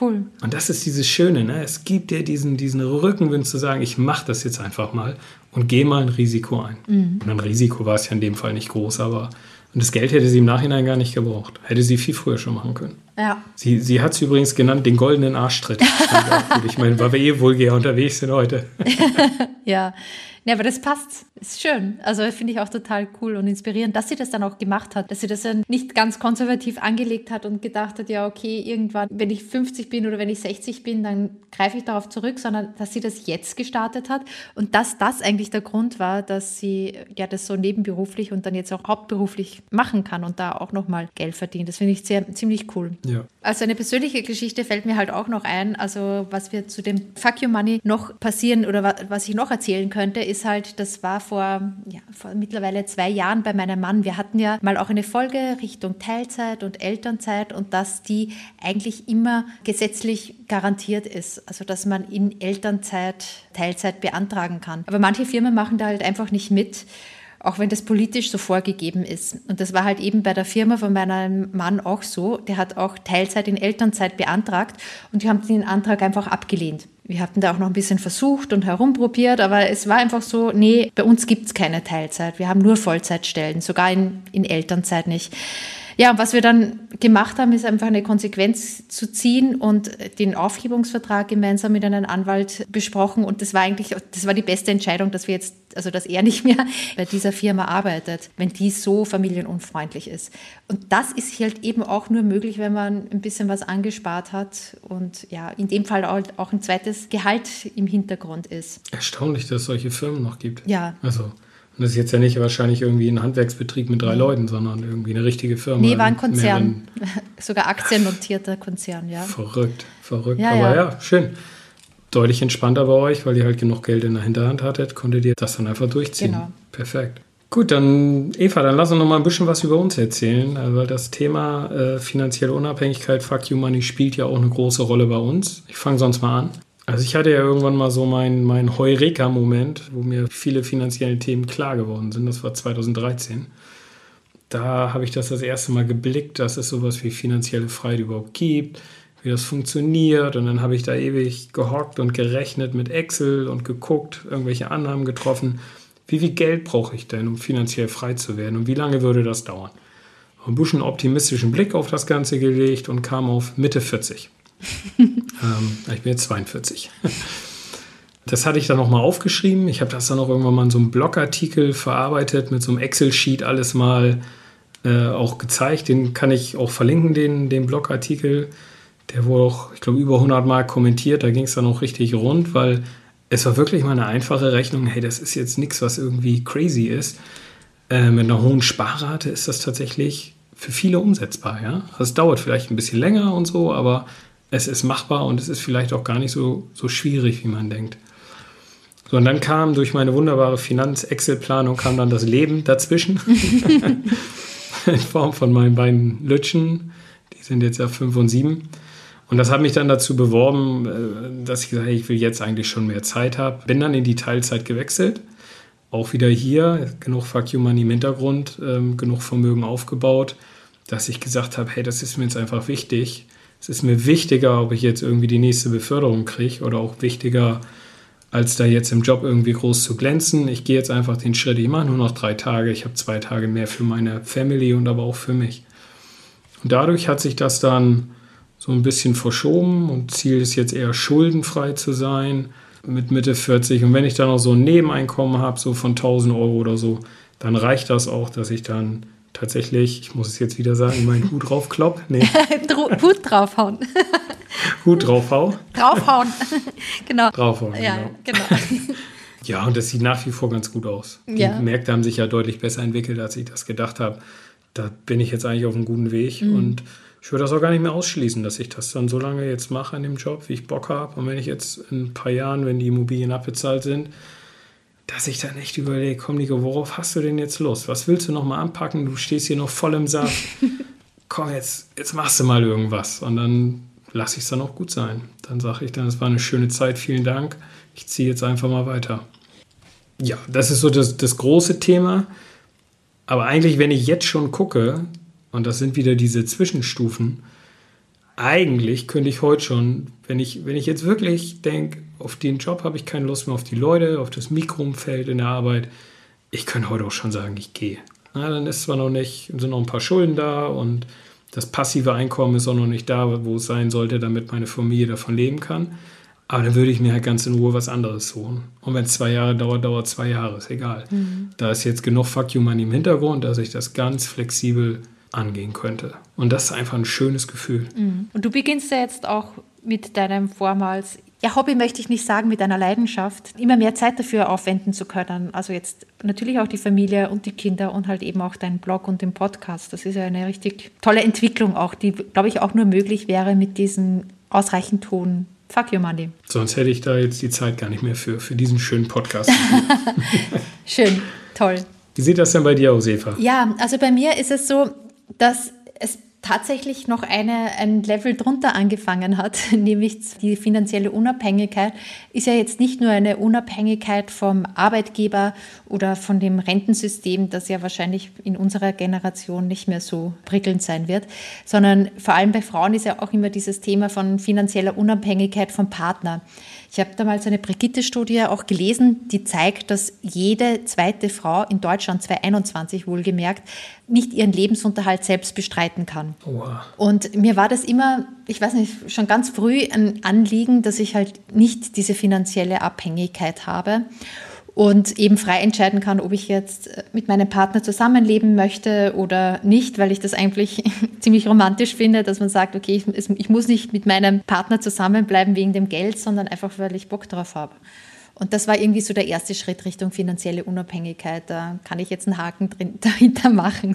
[0.00, 0.22] Cool.
[0.40, 1.64] Und das ist dieses Schöne, ne?
[1.64, 5.16] es gibt dir diesen, diesen Rückenwind zu sagen, ich mache das jetzt einfach mal
[5.50, 6.76] und gehe mal ein Risiko ein.
[6.86, 7.18] Mhm.
[7.22, 9.30] Und ein Risiko war es ja in dem Fall nicht groß, aber
[9.72, 11.60] und das Geld hätte sie im Nachhinein gar nicht gebraucht.
[11.62, 12.96] Hätte sie viel früher schon machen können.
[13.16, 13.42] Ja.
[13.54, 15.80] Sie, sie hat es übrigens genannt, den goldenen Arschtritt.
[16.66, 18.66] ich meine, weil wir eh vulgär unterwegs sind heute.
[19.64, 19.94] ja.
[20.44, 21.26] Ja, aber das passt.
[21.40, 21.98] Ist schön.
[22.02, 25.10] Also finde ich auch total cool und inspirierend, dass sie das dann auch gemacht hat.
[25.10, 29.08] Dass sie das dann nicht ganz konservativ angelegt hat und gedacht hat, ja, okay, irgendwann,
[29.10, 32.74] wenn ich 50 bin oder wenn ich 60 bin, dann greife ich darauf zurück, sondern
[32.78, 34.22] dass sie das jetzt gestartet hat
[34.54, 38.54] und dass das eigentlich der Grund war, dass sie ja das so nebenberuflich und dann
[38.54, 41.68] jetzt auch hauptberuflich machen kann und da auch nochmal Geld verdient.
[41.68, 42.92] Das finde ich sehr, ziemlich cool.
[43.06, 43.24] Ja.
[43.40, 45.76] Also eine persönliche Geschichte fällt mir halt auch noch ein.
[45.76, 49.88] Also was wir zu dem Fuck You Money noch passieren oder was ich noch erzählen
[49.88, 54.02] könnte, ist halt, das war vor, ja, vor mittlerweile zwei Jahren bei meinem Mann.
[54.02, 59.08] Wir hatten ja mal auch eine Folge Richtung Teilzeit und Elternzeit und dass die eigentlich
[59.08, 61.48] immer gesetzlich garantiert ist.
[61.48, 64.82] Also dass man in Elternzeit Teilzeit beantragen kann.
[64.88, 66.84] Aber manche Firmen machen da halt einfach nicht mit
[67.42, 69.38] auch wenn das politisch so vorgegeben ist.
[69.48, 72.36] Und das war halt eben bei der Firma von meinem Mann auch so.
[72.36, 74.78] Der hat auch Teilzeit in Elternzeit beantragt
[75.10, 76.86] und die haben den Antrag einfach abgelehnt.
[77.10, 80.52] Wir hatten da auch noch ein bisschen versucht und herumprobiert, aber es war einfach so,
[80.52, 82.38] nee, bei uns gibt es keine Teilzeit.
[82.38, 85.36] Wir haben nur Vollzeitstellen, sogar in, in Elternzeit nicht.
[86.00, 90.34] Ja, und was wir dann gemacht haben, ist einfach eine Konsequenz zu ziehen und den
[90.34, 93.22] Aufhebungsvertrag gemeinsam mit einem Anwalt besprochen.
[93.22, 96.22] Und das war eigentlich, das war die beste Entscheidung, dass wir jetzt, also dass er
[96.22, 96.56] nicht mehr
[96.96, 100.32] bei dieser Firma arbeitet, wenn die so familienunfreundlich ist.
[100.68, 104.78] Und das ist halt eben auch nur möglich, wenn man ein bisschen was angespart hat
[104.80, 108.90] und ja, in dem Fall auch ein zweites Gehalt im Hintergrund ist.
[108.90, 110.66] Erstaunlich, dass es solche Firmen noch gibt.
[110.66, 110.94] Ja.
[111.02, 111.30] Also
[111.80, 115.14] und das ist jetzt ja nicht wahrscheinlich irgendwie ein Handwerksbetrieb mit drei Leuten, sondern irgendwie
[115.14, 115.80] eine richtige Firma.
[115.80, 116.82] Nee, war ein Konzern.
[117.40, 119.22] Sogar aktiennotierter Konzern, ja.
[119.22, 120.42] Verrückt, verrückt.
[120.42, 120.74] Ja, Aber ja.
[120.74, 121.30] ja, schön.
[122.10, 125.32] deutlich entspannter bei euch, weil ihr halt genug Geld in der Hinterhand hattet, konntet ihr
[125.34, 126.32] das dann einfach durchziehen.
[126.32, 126.50] Genau.
[126.70, 127.22] Perfekt.
[127.48, 130.76] Gut, dann Eva, dann lass uns noch mal ein bisschen was über uns erzählen, äh,
[130.76, 135.06] weil das Thema äh, finanzielle Unabhängigkeit, Fuck You Money spielt ja auch eine große Rolle
[135.06, 135.62] bei uns.
[135.66, 136.50] Ich fange sonst mal an.
[136.86, 141.46] Also ich hatte ja irgendwann mal so meinen mein Heureka-Moment, wo mir viele finanzielle Themen
[141.46, 142.26] klar geworden sind.
[142.26, 143.46] Das war 2013.
[144.48, 148.34] Da habe ich das das erste Mal geblickt, dass es sowas wie finanzielle Freiheit überhaupt
[148.34, 148.82] gibt,
[149.22, 150.34] wie das funktioniert.
[150.34, 155.04] Und dann habe ich da ewig gehockt und gerechnet mit Excel und geguckt, irgendwelche Annahmen
[155.04, 155.60] getroffen
[156.10, 159.22] wie viel Geld brauche ich denn, um finanziell frei zu werden und wie lange würde
[159.22, 159.70] das dauern?
[160.44, 164.28] Ein bisschen optimistischen Blick auf das Ganze gelegt und kam auf Mitte 40.
[165.42, 166.90] ähm, ich bin jetzt 42.
[168.26, 169.66] Das hatte ich dann nochmal aufgeschrieben.
[169.66, 172.80] Ich habe das dann auch irgendwann mal in so einem Blogartikel verarbeitet, mit so einem
[172.80, 174.20] Excel-Sheet alles mal
[174.84, 175.88] äh, auch gezeigt.
[175.88, 178.48] Den kann ich auch verlinken, den, den Blogartikel.
[179.12, 181.22] Der wurde auch, ich glaube, über 100 Mal kommentiert.
[181.22, 182.84] Da ging es dann auch richtig rund, weil
[183.30, 184.86] es war wirklich mal eine einfache Rechnung.
[184.86, 187.18] Hey, das ist jetzt nichts, was irgendwie crazy ist.
[187.88, 191.60] Äh, mit einer hohen Sparrate ist das tatsächlich für viele umsetzbar.
[191.62, 191.82] Ja?
[191.92, 194.06] Also es dauert vielleicht ein bisschen länger und so, aber
[194.50, 197.70] es ist machbar und es ist vielleicht auch gar nicht so, so schwierig, wie man
[197.70, 197.96] denkt.
[199.10, 203.20] So, und dann kam durch meine wunderbare Finanz-Excel-Planung kam dann das Leben dazwischen.
[204.86, 206.92] In Form von meinen beiden Lütschen.
[207.36, 208.68] Die sind jetzt ja fünf und sieben.
[209.28, 212.40] Und das hat mich dann dazu beworben, äh, dass ich gesagt habe, ich will jetzt
[212.40, 213.64] eigentlich schon mehr Zeit haben.
[213.66, 215.20] Bin dann in die Teilzeit gewechselt.
[215.90, 220.36] Auch wieder hier, genug Fuck You Money im Hintergrund, ähm, genug Vermögen aufgebaut,
[220.86, 223.26] dass ich gesagt habe, hey, das ist mir jetzt einfach wichtig.
[223.60, 227.60] Es ist mir wichtiger, ob ich jetzt irgendwie die nächste Beförderung kriege oder auch wichtiger,
[228.30, 230.48] als da jetzt im Job irgendwie groß zu glänzen.
[230.48, 233.18] Ich gehe jetzt einfach den Schritt, ich mache nur noch drei Tage, ich habe zwei
[233.18, 235.64] Tage mehr für meine Family und aber auch für mich.
[236.62, 238.10] Und dadurch hat sich das dann
[238.58, 242.50] so ein bisschen verschoben und Ziel ist jetzt eher schuldenfrei zu sein
[242.86, 243.84] mit Mitte 40.
[243.84, 247.00] Und wenn ich dann noch so ein Nebeneinkommen habe, so von 1000 Euro oder so,
[247.38, 251.30] dann reicht das auch, dass ich dann tatsächlich, ich muss es jetzt wieder sagen, meinen
[251.30, 252.02] Hut draufklopp.
[252.08, 252.22] Nee.
[253.02, 253.78] Hut draufhauen.
[254.84, 255.56] Hut draufhauen.
[255.72, 256.28] Draufhauen.
[257.08, 257.30] genau.
[257.30, 258.38] Draufhauen, ja, genau.
[258.48, 258.94] genau.
[259.44, 261.20] ja, und das sieht nach wie vor ganz gut aus.
[261.26, 261.60] Die ja.
[261.60, 264.18] Märkte haben sich ja deutlich besser entwickelt, als ich das gedacht habe.
[264.74, 266.54] Da bin ich jetzt eigentlich auf einem guten Weg mhm.
[266.54, 266.82] und
[267.22, 269.70] ich würde das auch gar nicht mehr ausschließen, dass ich das dann so lange jetzt
[269.70, 271.20] mache an dem Job, wie ich Bock habe.
[271.20, 274.08] Und wenn ich jetzt in ein paar Jahren, wenn die Immobilien abbezahlt sind,
[275.10, 277.88] dass ich dann echt überlege, komm Nico, worauf hast du denn jetzt Lust?
[277.88, 279.06] Was willst du noch mal anpacken?
[279.06, 280.36] Du stehst hier noch voll im Saft.
[281.28, 283.20] komm, jetzt, jetzt machst du mal irgendwas.
[283.20, 285.22] Und dann lasse ich es dann auch gut sein.
[285.42, 287.56] Dann sage ich dann, es war eine schöne Zeit, vielen Dank.
[287.94, 289.26] Ich ziehe jetzt einfach mal weiter.
[290.22, 292.26] Ja, das ist so das, das große Thema.
[293.26, 295.06] Aber eigentlich, wenn ich jetzt schon gucke,
[295.50, 297.42] und das sind wieder diese Zwischenstufen.
[298.36, 302.84] Eigentlich könnte ich heute schon, wenn ich, wenn ich jetzt wirklich denke, auf den Job
[302.84, 305.88] habe ich keine Lust mehr, auf die Leute, auf das Mikroumfeld in der Arbeit,
[306.50, 307.98] ich könnte heute auch schon sagen, ich gehe.
[308.34, 311.06] Na, dann ist zwar noch nicht, sind noch ein paar Schulden da und
[311.50, 315.08] das passive Einkommen ist auch noch nicht da, wo es sein sollte, damit meine Familie
[315.08, 315.98] davon leben kann.
[316.46, 318.64] Aber dann würde ich mir halt ganz in Ruhe was anderes suchen.
[318.80, 321.04] Und wenn es zwei Jahre dauert, dauert zwei Jahre, ist egal.
[321.10, 321.50] Mhm.
[321.56, 325.00] Da ist jetzt genug Fuck You Money im Hintergrund, dass ich das ganz flexibel
[325.32, 326.14] angehen könnte.
[326.36, 327.88] Und das ist einfach ein schönes Gefühl.
[327.96, 328.30] Mhm.
[328.32, 329.52] Und du beginnst ja jetzt auch
[329.84, 334.18] mit deinem vormals, ja, Hobby möchte ich nicht sagen, mit deiner Leidenschaft, immer mehr Zeit
[334.18, 335.54] dafür aufwenden zu können.
[335.54, 339.08] Also jetzt natürlich auch die Familie und die Kinder und halt eben auch deinen Blog
[339.08, 339.92] und den Podcast.
[339.92, 343.54] Das ist ja eine richtig tolle Entwicklung auch, die, glaube ich, auch nur möglich wäre
[343.54, 345.46] mit diesem ausreichend Ton.
[345.70, 346.30] Fuck you, Money.
[346.46, 349.50] Sonst hätte ich da jetzt die Zeit gar nicht mehr für, für diesen schönen Podcast.
[350.84, 351.22] Schön,
[351.54, 351.76] toll.
[352.16, 353.36] Wie sieht das denn bei dir aus, Eva?
[353.38, 354.90] Ja, also bei mir ist es so,
[355.38, 361.92] dass es tatsächlich noch eine, ein Level drunter angefangen hat, nämlich die finanzielle Unabhängigkeit,
[362.32, 365.54] ist ja jetzt nicht nur eine Unabhängigkeit vom Arbeitgeber
[365.86, 371.08] oder von dem Rentensystem, das ja wahrscheinlich in unserer Generation nicht mehr so prickelnd sein
[371.08, 371.26] wird,
[371.64, 375.90] sondern vor allem bei Frauen ist ja auch immer dieses Thema von finanzieller Unabhängigkeit vom
[375.90, 376.40] Partner.
[376.92, 382.20] Ich habe damals eine Brigitte-Studie auch gelesen, die zeigt, dass jede zweite Frau in Deutschland
[382.20, 383.62] 2021 wohlgemerkt
[384.08, 386.34] nicht ihren Lebensunterhalt selbst bestreiten kann.
[386.44, 386.80] Wow.
[386.96, 391.14] Und mir war das immer, ich weiß nicht, schon ganz früh ein Anliegen, dass ich
[391.14, 394.02] halt nicht diese finanzielle Abhängigkeit habe
[394.74, 399.60] und eben frei entscheiden kann, ob ich jetzt äh, mit meinem Partner zusammenleben möchte oder
[399.62, 400.84] nicht, weil ich das eigentlich
[401.20, 405.56] ziemlich romantisch finde, dass man sagt, okay, ich, ich, muss nicht mit meinem Partner zusammenbleiben
[405.56, 407.74] wegen dem Geld, sondern einfach, weil ich Bock drauf habe.
[408.34, 411.42] Und das war irgendwie so der erste Schritt Richtung finanzielle Unabhängigkeit.
[411.48, 413.94] Da kann ich jetzt einen Haken drin, dahinter machen.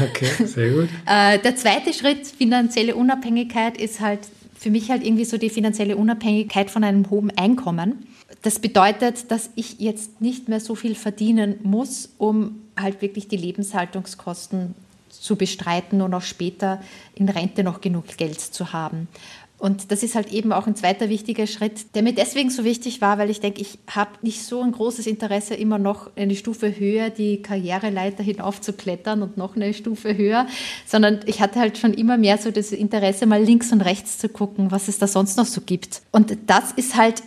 [0.00, 0.88] Okay, sehr gut.
[1.06, 4.20] Äh, der zweite Schritt, finanzielle Unabhängigkeit, ist halt
[4.56, 8.06] für mich halt irgendwie so die finanzielle Unabhängigkeit von einem hohen Einkommen.
[8.42, 13.36] Das bedeutet, dass ich jetzt nicht mehr so viel verdienen muss, um halt wirklich die
[13.36, 14.74] Lebenshaltungskosten
[15.08, 16.80] zu bestreiten und auch später
[17.14, 19.08] in Rente noch genug Geld zu haben.
[19.62, 23.00] Und das ist halt eben auch ein zweiter wichtiger Schritt, der mir deswegen so wichtig
[23.00, 26.80] war, weil ich denke, ich habe nicht so ein großes Interesse, immer noch eine Stufe
[26.80, 30.48] höher die Karriereleiter hinaufzuklettern und noch eine Stufe höher,
[30.84, 34.28] sondern ich hatte halt schon immer mehr so das Interesse, mal links und rechts zu
[34.28, 36.02] gucken, was es da sonst noch so gibt.
[36.10, 37.22] Und das ist halt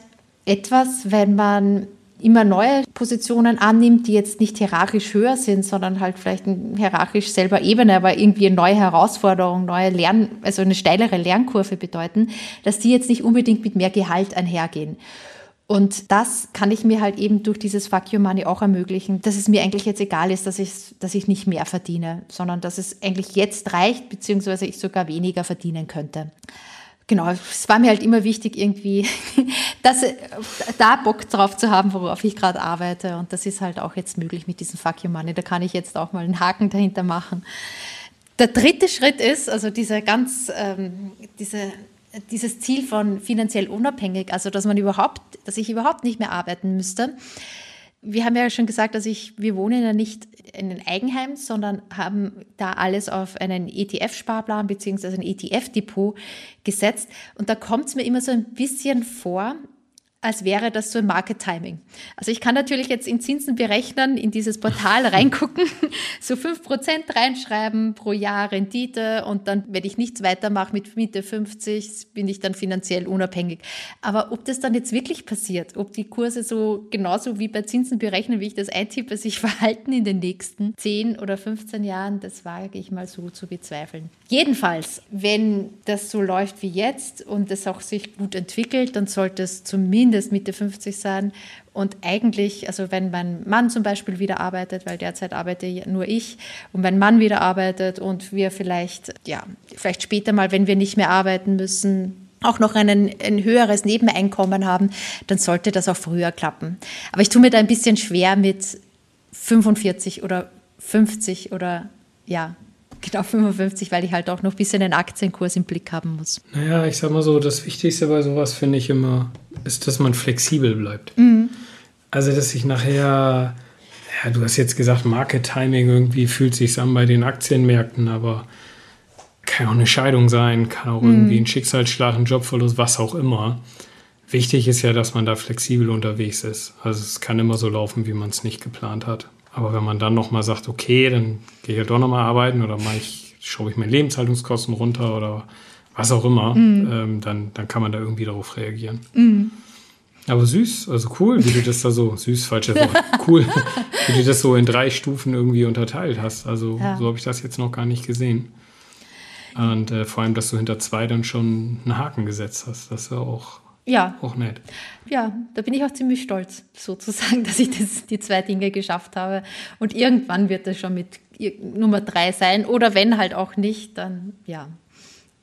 [0.46, 1.88] etwas, wenn man
[2.22, 6.46] immer neue Positionen annimmt, die jetzt nicht hierarchisch höher sind, sondern halt vielleicht
[6.78, 12.30] hierarchisch selber Ebene, aber irgendwie eine neue Herausforderung, neue Lern, also eine steilere Lernkurve bedeuten,
[12.64, 14.98] dass die jetzt nicht unbedingt mit mehr Gehalt einhergehen.
[15.68, 19.36] Und das kann ich mir halt eben durch dieses Fuck Your Money auch ermöglichen, dass
[19.36, 22.78] es mir eigentlich jetzt egal ist, dass ich, dass ich nicht mehr verdiene, sondern dass
[22.78, 26.32] es eigentlich jetzt reicht, beziehungsweise ich sogar weniger verdienen könnte
[27.08, 29.08] genau, es war mir halt immer wichtig, irgendwie
[29.84, 30.04] dass,
[30.78, 33.18] da Bock drauf zu haben, worauf ich gerade arbeite.
[33.18, 35.34] Und das ist halt auch jetzt möglich mit diesem Fuck You Money.
[35.34, 37.46] Da kann ich jetzt auch mal einen Haken dahinter machen.
[38.39, 41.72] Der dritte Schritt ist, also dieser ganz, ähm, diese,
[42.32, 46.76] dieses Ziel von finanziell unabhängig, also dass man überhaupt, dass ich überhaupt nicht mehr arbeiten
[46.76, 47.15] müsste
[48.06, 51.82] wir haben ja schon gesagt, dass ich, wir wohnen ja nicht in einem Eigenheim, sondern
[51.96, 56.15] haben da alles auf einen ETF-Sparplan beziehungsweise ein ETF-Depot
[56.63, 57.10] gesetzt.
[57.36, 59.56] Und da kommt es mir immer so ein bisschen vor,
[60.26, 61.78] als wäre das so ein Market Timing.
[62.16, 65.66] Also ich kann natürlich jetzt in Zinsen berechnen, in dieses Portal reingucken,
[66.20, 72.14] so 5% reinschreiben pro Jahr Rendite und dann, wenn ich nichts weitermache mit Mitte 50,
[72.16, 73.60] bin ich dann finanziell unabhängig.
[74.02, 78.00] Aber ob das dann jetzt wirklich passiert, ob die Kurse so genauso wie bei Zinsen
[78.00, 82.46] berechnen, wie ich das eintippe, sich verhalten in den nächsten 10 oder 15 Jahren, das
[82.46, 84.10] wage ich mal so zu bezweifeln.
[84.28, 89.44] Jedenfalls, wenn das so läuft wie jetzt und es auch sich gut entwickelt, dann sollte
[89.44, 91.32] es zumindest Mitte 50 sein.
[91.74, 96.40] Und eigentlich, also wenn mein Mann zum Beispiel wieder arbeitet, weil derzeit arbeite nur ich,
[96.74, 99.44] und mein Mann wieder arbeitet und wir vielleicht, ja,
[99.76, 104.66] vielleicht später mal, wenn wir nicht mehr arbeiten müssen, auch noch einen, ein höheres Nebeneinkommen
[104.66, 104.90] haben,
[105.28, 106.78] dann sollte das auch früher klappen.
[107.12, 108.80] Aber ich tue mir da ein bisschen schwer mit
[109.34, 111.90] 45 oder 50 oder
[112.26, 112.56] ja,
[113.02, 116.42] genau 55, weil ich halt auch noch ein bisschen den Aktienkurs im Blick haben muss.
[116.54, 119.32] Naja, ich sag mal so, das Wichtigste bei sowas finde ich immer,
[119.64, 121.18] ist, dass man flexibel bleibt.
[121.18, 121.50] Mhm.
[122.12, 123.56] Also, dass ich nachher,
[124.24, 128.46] ja, du hast jetzt gesagt, Market Timing irgendwie fühlt sich an bei den Aktienmärkten, aber
[129.46, 131.12] kann auch eine Scheidung sein, kann auch mhm.
[131.12, 133.62] irgendwie ein Schicksalsschlag, ein Jobverlust, was auch immer.
[134.30, 136.74] Wichtig ist ja, dass man da flexibel unterwegs ist.
[136.84, 139.30] Also es kann immer so laufen, wie man es nicht geplant hat.
[139.56, 142.78] Aber wenn man dann nochmal sagt, okay, dann gehe ich ja doch nochmal arbeiten oder
[142.78, 145.46] mache ich, schraube ich meine Lebenshaltungskosten runter oder
[145.96, 146.89] was auch immer, mhm.
[146.91, 149.00] ähm, dann, dann kann man da irgendwie darauf reagieren.
[149.13, 149.52] Mhm.
[150.28, 153.46] Aber süß, also cool, wie du das da so, süß, falsches Wort, cool,
[154.08, 156.48] wie du das so in drei Stufen irgendwie unterteilt hast.
[156.48, 156.98] Also ja.
[156.98, 158.52] so habe ich das jetzt noch gar nicht gesehen.
[159.56, 162.91] Und äh, vor allem, dass du hinter zwei dann schon einen Haken gesetzt hast.
[162.91, 164.17] Das ist ja auch ja.
[164.21, 164.62] Auch nett.
[165.08, 169.15] Ja, da bin ich auch ziemlich stolz, sozusagen, dass ich das, die zwei Dinge geschafft
[169.15, 169.43] habe.
[169.80, 171.19] Und irgendwann wird das schon mit
[171.60, 172.65] Nummer drei sein.
[172.65, 174.67] Oder wenn halt auch nicht, dann ja.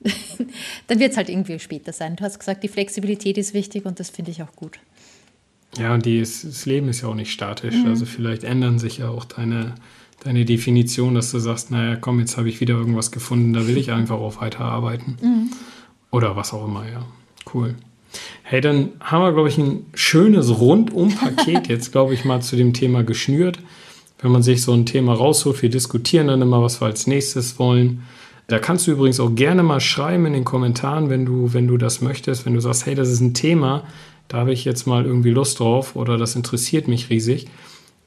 [0.87, 2.17] dann wird es halt irgendwie später sein.
[2.17, 4.79] Du hast gesagt, die Flexibilität ist wichtig und das finde ich auch gut.
[5.77, 7.75] Ja, und die ist, das Leben ist ja auch nicht statisch.
[7.75, 7.87] Mhm.
[7.87, 9.75] Also vielleicht ändern sich ja auch deine,
[10.23, 13.77] deine Definition, dass du sagst, naja, komm, jetzt habe ich wieder irgendwas gefunden, da will
[13.77, 15.17] ich einfach auch weiterarbeiten.
[15.21, 15.49] Mhm.
[16.11, 17.05] Oder was auch immer, ja.
[17.51, 17.75] Cool.
[18.43, 22.73] Hey, dann haben wir, glaube ich, ein schönes Rundum-Paket jetzt, glaube ich, mal zu dem
[22.73, 23.59] Thema geschnürt.
[24.19, 27.59] Wenn man sich so ein Thema rausholt, wir diskutieren dann immer, was wir als nächstes
[27.59, 28.03] wollen.
[28.47, 31.77] Da kannst du übrigens auch gerne mal schreiben in den Kommentaren, wenn du, wenn du
[31.77, 33.83] das möchtest, wenn du sagst, hey, das ist ein Thema,
[34.27, 37.47] da habe ich jetzt mal irgendwie Lust drauf oder das interessiert mich riesig.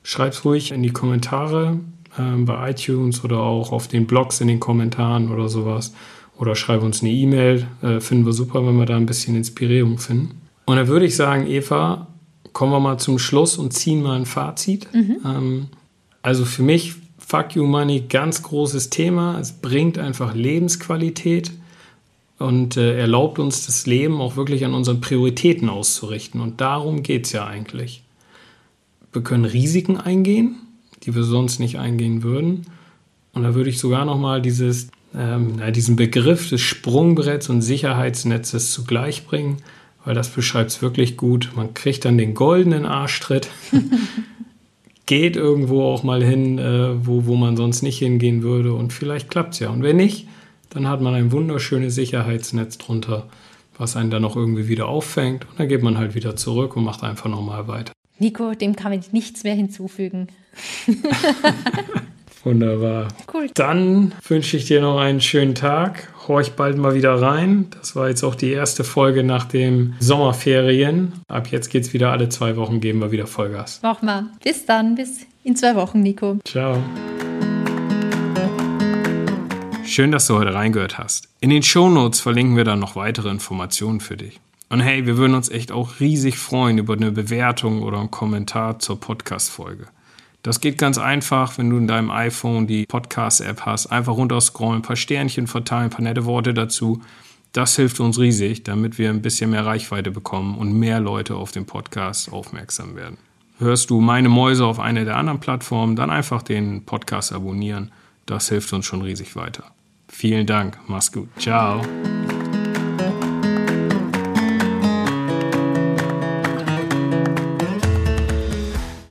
[0.02, 1.80] Schreib's ruhig in die Kommentare
[2.18, 5.92] äh, bei iTunes oder auch auf den Blogs in den Kommentaren oder sowas
[6.38, 7.66] oder schreibe uns eine E-Mail.
[7.82, 10.40] Äh, finden wir super, wenn wir da ein bisschen Inspirierung finden.
[10.66, 12.08] Und dann würde ich sagen, Eva,
[12.52, 14.88] kommen wir mal zum Schluss und ziehen mal ein Fazit.
[14.92, 15.16] Mhm.
[15.24, 15.66] Ähm,
[16.22, 19.38] also für mich, Fuck You Money, ganz großes Thema.
[19.38, 21.52] Es bringt einfach Lebensqualität
[22.38, 26.40] und äh, erlaubt uns das Leben auch wirklich an unseren Prioritäten auszurichten.
[26.40, 28.02] Und darum geht es ja eigentlich.
[29.12, 30.56] Wir können Risiken eingehen,
[31.02, 32.66] die wir sonst nicht eingehen würden.
[33.32, 38.72] Und da würde ich sogar noch mal dieses ähm, diesen Begriff des Sprungbretts und Sicherheitsnetzes
[38.72, 39.58] zugleich bringen,
[40.04, 41.50] weil das beschreibt es wirklich gut.
[41.56, 43.48] Man kriegt dann den goldenen Arschtritt,
[45.06, 49.30] geht irgendwo auch mal hin, äh, wo, wo man sonst nicht hingehen würde und vielleicht
[49.30, 49.70] klappt es ja.
[49.70, 50.26] Und wenn nicht,
[50.70, 53.28] dann hat man ein wunderschönes Sicherheitsnetz drunter,
[53.78, 55.46] was einen dann noch irgendwie wieder auffängt.
[55.48, 57.92] Und dann geht man halt wieder zurück und macht einfach nochmal weiter.
[58.18, 60.28] Nico, dem kann ich nichts mehr hinzufügen.
[62.46, 63.08] Wunderbar.
[63.34, 63.50] Cool.
[63.54, 66.06] Dann wünsche ich dir noch einen schönen Tag.
[66.28, 67.66] Horch bald mal wieder rein.
[67.72, 71.12] Das war jetzt auch die erste Folge nach den Sommerferien.
[71.26, 73.80] Ab jetzt geht es wieder alle zwei Wochen, geben wir wieder Vollgas.
[73.82, 74.26] Mach mal.
[74.44, 76.38] Bis dann, bis in zwei Wochen, Nico.
[76.44, 76.78] Ciao.
[79.84, 81.28] Schön, dass du heute reingehört hast.
[81.40, 84.38] In den Shownotes verlinken wir dann noch weitere Informationen für dich.
[84.68, 88.78] Und hey, wir würden uns echt auch riesig freuen über eine Bewertung oder einen Kommentar
[88.78, 89.88] zur Podcast-Folge.
[90.46, 93.86] Das geht ganz einfach, wenn du in deinem iPhone die Podcast-App hast.
[93.88, 97.02] Einfach runterscrollen, ein paar Sternchen verteilen, ein paar nette Worte dazu.
[97.50, 101.50] Das hilft uns riesig, damit wir ein bisschen mehr Reichweite bekommen und mehr Leute auf
[101.50, 103.16] den Podcast aufmerksam werden.
[103.58, 107.90] Hörst du meine Mäuse auf einer der anderen Plattformen, dann einfach den Podcast abonnieren.
[108.24, 109.64] Das hilft uns schon riesig weiter.
[110.06, 110.78] Vielen Dank.
[110.86, 111.28] Mach's gut.
[111.40, 111.82] Ciao.